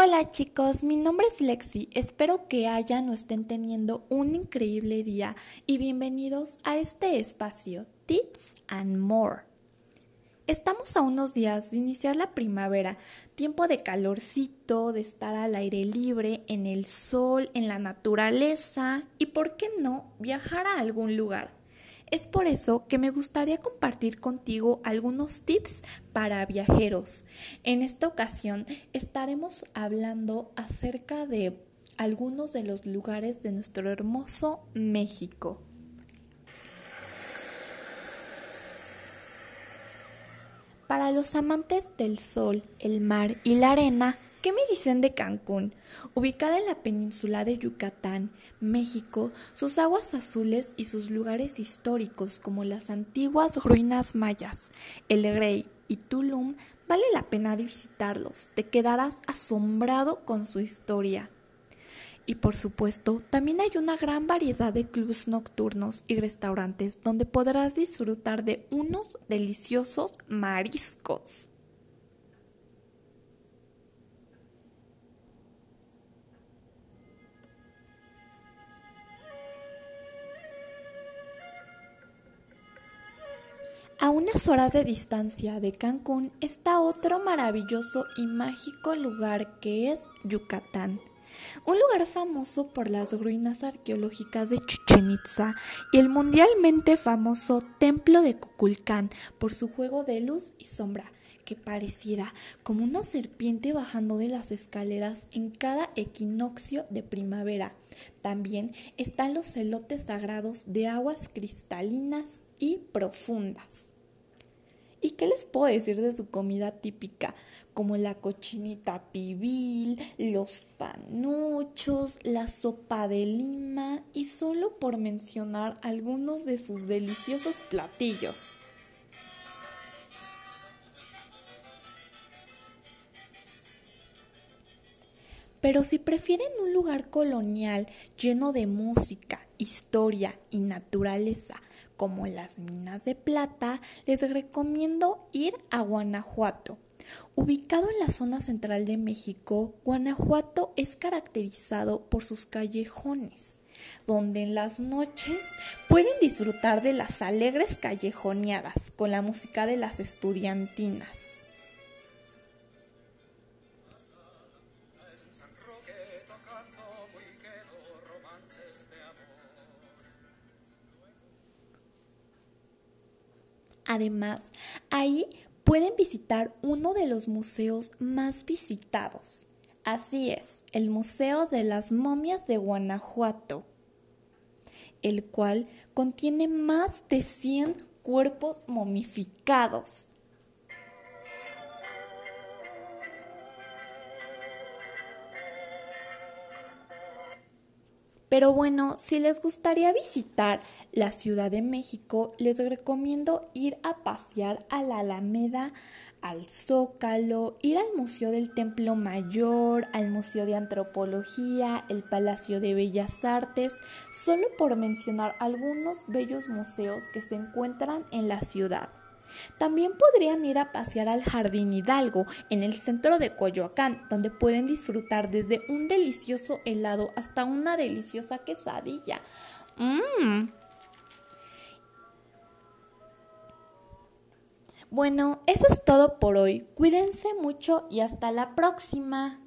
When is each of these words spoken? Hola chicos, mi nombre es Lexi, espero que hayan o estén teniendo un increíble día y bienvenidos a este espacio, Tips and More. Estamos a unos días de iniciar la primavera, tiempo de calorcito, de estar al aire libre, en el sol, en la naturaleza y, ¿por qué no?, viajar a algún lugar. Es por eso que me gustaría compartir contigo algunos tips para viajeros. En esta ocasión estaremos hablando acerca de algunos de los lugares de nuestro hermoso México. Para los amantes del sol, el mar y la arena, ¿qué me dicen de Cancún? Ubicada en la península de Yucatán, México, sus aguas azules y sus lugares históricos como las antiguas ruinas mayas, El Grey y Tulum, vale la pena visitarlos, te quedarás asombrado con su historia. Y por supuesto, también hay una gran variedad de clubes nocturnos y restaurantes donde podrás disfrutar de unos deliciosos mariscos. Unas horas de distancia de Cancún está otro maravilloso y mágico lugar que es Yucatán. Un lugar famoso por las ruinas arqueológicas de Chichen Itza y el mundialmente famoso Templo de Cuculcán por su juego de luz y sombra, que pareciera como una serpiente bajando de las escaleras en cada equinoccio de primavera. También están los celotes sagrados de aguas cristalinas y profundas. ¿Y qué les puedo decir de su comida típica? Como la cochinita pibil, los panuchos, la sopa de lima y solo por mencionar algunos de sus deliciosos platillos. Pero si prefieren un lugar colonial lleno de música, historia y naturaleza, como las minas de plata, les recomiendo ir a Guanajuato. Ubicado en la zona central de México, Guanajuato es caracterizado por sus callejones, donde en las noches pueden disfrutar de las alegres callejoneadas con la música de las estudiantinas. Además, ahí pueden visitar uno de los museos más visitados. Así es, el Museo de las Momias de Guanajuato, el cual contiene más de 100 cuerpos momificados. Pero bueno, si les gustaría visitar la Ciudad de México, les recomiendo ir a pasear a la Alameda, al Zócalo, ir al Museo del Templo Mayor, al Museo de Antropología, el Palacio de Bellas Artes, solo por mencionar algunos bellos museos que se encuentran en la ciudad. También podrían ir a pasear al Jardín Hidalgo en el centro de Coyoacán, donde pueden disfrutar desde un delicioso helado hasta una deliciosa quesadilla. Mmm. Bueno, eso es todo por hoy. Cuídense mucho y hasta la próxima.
Hola 0.00 0.30
chicos, 0.30 0.84
mi 0.84 0.94
nombre 0.94 1.26
es 1.26 1.40
Lexi, 1.40 1.88
espero 1.92 2.46
que 2.46 2.68
hayan 2.68 3.08
o 3.08 3.12
estén 3.12 3.48
teniendo 3.48 4.06
un 4.08 4.36
increíble 4.36 5.02
día 5.02 5.34
y 5.66 5.76
bienvenidos 5.76 6.60
a 6.62 6.76
este 6.76 7.18
espacio, 7.18 7.84
Tips 8.06 8.54
and 8.68 8.98
More. 8.98 9.42
Estamos 10.46 10.96
a 10.96 11.00
unos 11.00 11.34
días 11.34 11.72
de 11.72 11.78
iniciar 11.78 12.14
la 12.14 12.30
primavera, 12.30 12.96
tiempo 13.34 13.66
de 13.66 13.78
calorcito, 13.78 14.92
de 14.92 15.00
estar 15.00 15.34
al 15.34 15.56
aire 15.56 15.84
libre, 15.84 16.44
en 16.46 16.66
el 16.66 16.84
sol, 16.84 17.50
en 17.54 17.66
la 17.66 17.80
naturaleza 17.80 19.02
y, 19.18 19.26
¿por 19.26 19.56
qué 19.56 19.66
no?, 19.80 20.12
viajar 20.20 20.68
a 20.68 20.78
algún 20.78 21.16
lugar. 21.16 21.57
Es 22.10 22.26
por 22.26 22.46
eso 22.46 22.86
que 22.86 22.98
me 22.98 23.10
gustaría 23.10 23.58
compartir 23.58 24.18
contigo 24.18 24.80
algunos 24.84 25.42
tips 25.42 25.82
para 26.12 26.44
viajeros. 26.46 27.26
En 27.64 27.82
esta 27.82 28.06
ocasión 28.06 28.64
estaremos 28.92 29.66
hablando 29.74 30.50
acerca 30.56 31.26
de 31.26 31.58
algunos 31.98 32.52
de 32.52 32.62
los 32.62 32.86
lugares 32.86 33.42
de 33.42 33.52
nuestro 33.52 33.90
hermoso 33.90 34.60
México. 34.72 35.60
Para 40.86 41.12
los 41.12 41.34
amantes 41.34 41.92
del 41.98 42.18
sol, 42.18 42.62
el 42.78 43.02
mar 43.02 43.36
y 43.44 43.56
la 43.56 43.72
arena, 43.72 44.16
¿qué 44.42 44.52
me 44.52 44.60
dicen 44.70 45.00
de 45.00 45.14
Cancún? 45.14 45.74
Ubicada 46.14 46.58
en 46.58 46.66
la 46.66 46.82
península 46.82 47.44
de 47.44 47.58
Yucatán, 47.58 48.30
México, 48.60 49.32
sus 49.54 49.78
aguas 49.78 50.14
azules 50.14 50.74
y 50.76 50.84
sus 50.84 51.10
lugares 51.10 51.58
históricos 51.58 52.38
como 52.38 52.64
las 52.64 52.90
antiguas 52.90 53.56
ruinas 53.56 54.14
mayas, 54.14 54.70
El 55.08 55.22
Grey 55.22 55.66
y 55.88 55.96
Tulum, 55.96 56.56
vale 56.86 57.04
la 57.12 57.22
pena 57.28 57.56
visitarlos, 57.56 58.50
te 58.54 58.64
quedarás 58.64 59.16
asombrado 59.26 60.24
con 60.24 60.46
su 60.46 60.60
historia. 60.60 61.30
Y 62.26 62.34
por 62.34 62.56
supuesto, 62.56 63.22
también 63.30 63.60
hay 63.62 63.70
una 63.78 63.96
gran 63.96 64.26
variedad 64.26 64.70
de 64.70 64.84
clubes 64.84 65.28
nocturnos 65.28 66.04
y 66.06 66.20
restaurantes 66.20 67.02
donde 67.02 67.24
podrás 67.24 67.74
disfrutar 67.74 68.44
de 68.44 68.66
unos 68.70 69.18
deliciosos 69.30 70.12
mariscos. 70.28 71.47
Unas 84.18 84.48
horas 84.48 84.72
de 84.72 84.82
distancia 84.82 85.60
de 85.60 85.70
Cancún 85.70 86.32
está 86.40 86.80
otro 86.80 87.20
maravilloso 87.20 88.04
y 88.16 88.26
mágico 88.26 88.96
lugar 88.96 89.60
que 89.60 89.92
es 89.92 90.08
Yucatán. 90.24 91.00
Un 91.64 91.78
lugar 91.78 92.04
famoso 92.04 92.66
por 92.66 92.90
las 92.90 93.12
ruinas 93.12 93.62
arqueológicas 93.62 94.50
de 94.50 94.58
Chichen 94.58 95.12
Itza 95.12 95.54
y 95.92 95.98
el 95.98 96.08
mundialmente 96.08 96.96
famoso 96.96 97.62
Templo 97.78 98.20
de 98.22 98.36
Cuculcán 98.36 99.08
por 99.38 99.54
su 99.54 99.68
juego 99.68 100.02
de 100.02 100.18
luz 100.18 100.52
y 100.58 100.66
sombra, 100.66 101.12
que 101.44 101.54
pareciera 101.54 102.34
como 102.64 102.82
una 102.82 103.04
serpiente 103.04 103.72
bajando 103.72 104.18
de 104.18 104.26
las 104.26 104.50
escaleras 104.50 105.28
en 105.30 105.52
cada 105.52 105.90
equinoccio 105.94 106.86
de 106.90 107.04
primavera. 107.04 107.76
También 108.20 108.72
están 108.96 109.32
los 109.32 109.46
celotes 109.46 110.06
sagrados 110.06 110.72
de 110.72 110.88
aguas 110.88 111.30
cristalinas 111.32 112.42
y 112.58 112.78
profundas. 112.90 113.94
¿Y 115.00 115.12
qué 115.12 115.26
les 115.26 115.44
puedo 115.44 115.72
decir 115.72 116.00
de 116.00 116.12
su 116.12 116.28
comida 116.30 116.72
típica? 116.72 117.34
Como 117.72 117.96
la 117.96 118.16
cochinita 118.16 119.12
pibil, 119.12 120.00
los 120.18 120.66
panuchos, 120.76 122.18
la 122.24 122.48
sopa 122.48 123.06
de 123.06 123.24
lima 123.24 124.02
y 124.12 124.24
solo 124.24 124.78
por 124.78 124.96
mencionar 124.96 125.78
algunos 125.82 126.44
de 126.44 126.58
sus 126.58 126.88
deliciosos 126.88 127.62
platillos. 127.62 128.58
Pero 135.60 135.84
si 135.84 135.98
prefieren 135.98 136.48
un 136.62 136.72
lugar 136.72 137.10
colonial 137.10 137.88
lleno 138.16 138.52
de 138.52 138.66
música, 138.66 139.46
historia 139.58 140.38
y 140.50 140.58
naturaleza, 140.58 141.60
como 141.98 142.26
las 142.26 142.58
minas 142.58 143.04
de 143.04 143.14
plata, 143.14 143.82
les 144.06 144.22
recomiendo 144.32 145.28
ir 145.32 145.52
a 145.70 145.82
Guanajuato. 145.82 146.78
Ubicado 147.34 147.90
en 147.90 147.98
la 147.98 148.12
zona 148.12 148.40
central 148.40 148.86
de 148.86 148.96
México, 148.96 149.74
Guanajuato 149.84 150.72
es 150.76 150.96
caracterizado 150.96 152.00
por 152.08 152.24
sus 152.24 152.46
callejones, 152.46 153.58
donde 154.06 154.42
en 154.42 154.54
las 154.54 154.78
noches 154.78 155.40
pueden 155.88 156.12
disfrutar 156.20 156.82
de 156.82 156.92
las 156.92 157.20
alegres 157.20 157.76
callejoneadas 157.76 158.92
con 158.92 159.10
la 159.10 159.20
música 159.20 159.66
de 159.66 159.76
las 159.76 159.98
estudiantinas. 159.98 161.47
Además, 173.88 174.50
ahí 174.90 175.26
pueden 175.64 175.96
visitar 175.96 176.54
uno 176.62 176.92
de 176.92 177.06
los 177.06 177.26
museos 177.26 177.92
más 177.98 178.44
visitados. 178.44 179.46
Así 179.82 180.30
es, 180.30 180.58
el 180.72 180.90
Museo 180.90 181.46
de 181.46 181.64
las 181.64 181.90
Momias 181.90 182.46
de 182.46 182.58
Guanajuato, 182.58 183.64
el 185.00 185.24
cual 185.24 185.68
contiene 185.94 186.48
más 186.48 187.08
de 187.08 187.22
100 187.22 187.82
cuerpos 188.02 188.62
momificados. 188.66 190.10
Pero 198.28 198.52
bueno, 198.52 198.96
si 198.96 199.18
les 199.18 199.40
gustaría 199.40 199.92
visitar 199.92 200.60
la 200.92 201.12
Ciudad 201.12 201.50
de 201.50 201.62
México, 201.62 202.34
les 202.38 202.58
recomiendo 202.58 203.50
ir 203.54 203.78
a 203.82 204.02
pasear 204.04 204.66
a 204.68 204.82
la 204.82 204.98
Alameda, 204.98 205.72
al 206.20 206.44
Zócalo, 206.46 207.54
ir 207.62 207.78
al 207.78 207.96
Museo 207.96 208.30
del 208.30 208.52
Templo 208.52 208.96
Mayor, 208.96 209.86
al 209.92 210.10
Museo 210.10 210.44
de 210.44 210.56
Antropología, 210.56 211.84
el 211.88 212.02
Palacio 212.02 212.60
de 212.60 212.74
Bellas 212.74 213.24
Artes, 213.24 213.74
solo 214.12 214.46
por 214.58 214.76
mencionar 214.76 215.34
algunos 215.40 216.04
bellos 216.06 216.48
museos 216.48 217.08
que 217.08 217.22
se 217.22 217.36
encuentran 217.36 218.04
en 218.10 218.28
la 218.28 218.40
ciudad. 218.40 218.90
También 219.58 219.92
podrían 219.98 220.44
ir 220.44 220.58
a 220.58 220.72
pasear 220.72 221.08
al 221.08 221.22
Jardín 221.22 221.72
Hidalgo 221.72 222.26
en 222.50 222.62
el 222.62 222.74
centro 222.74 223.18
de 223.18 223.34
Coyoacán, 223.34 224.02
donde 224.10 224.30
pueden 224.30 224.66
disfrutar 224.66 225.30
desde 225.30 225.60
un 225.68 225.88
delicioso 225.88 226.60
helado 226.64 227.10
hasta 227.16 227.44
una 227.44 227.76
deliciosa 227.76 228.38
quesadilla. 228.38 229.20
Mmm. 229.76 230.48
Bueno, 234.90 235.42
eso 235.46 235.66
es 235.68 235.84
todo 235.84 236.18
por 236.18 236.38
hoy. 236.38 236.66
Cuídense 236.74 237.28
mucho 237.34 237.86
y 237.90 238.00
hasta 238.00 238.32
la 238.32 238.54
próxima. 238.54 239.38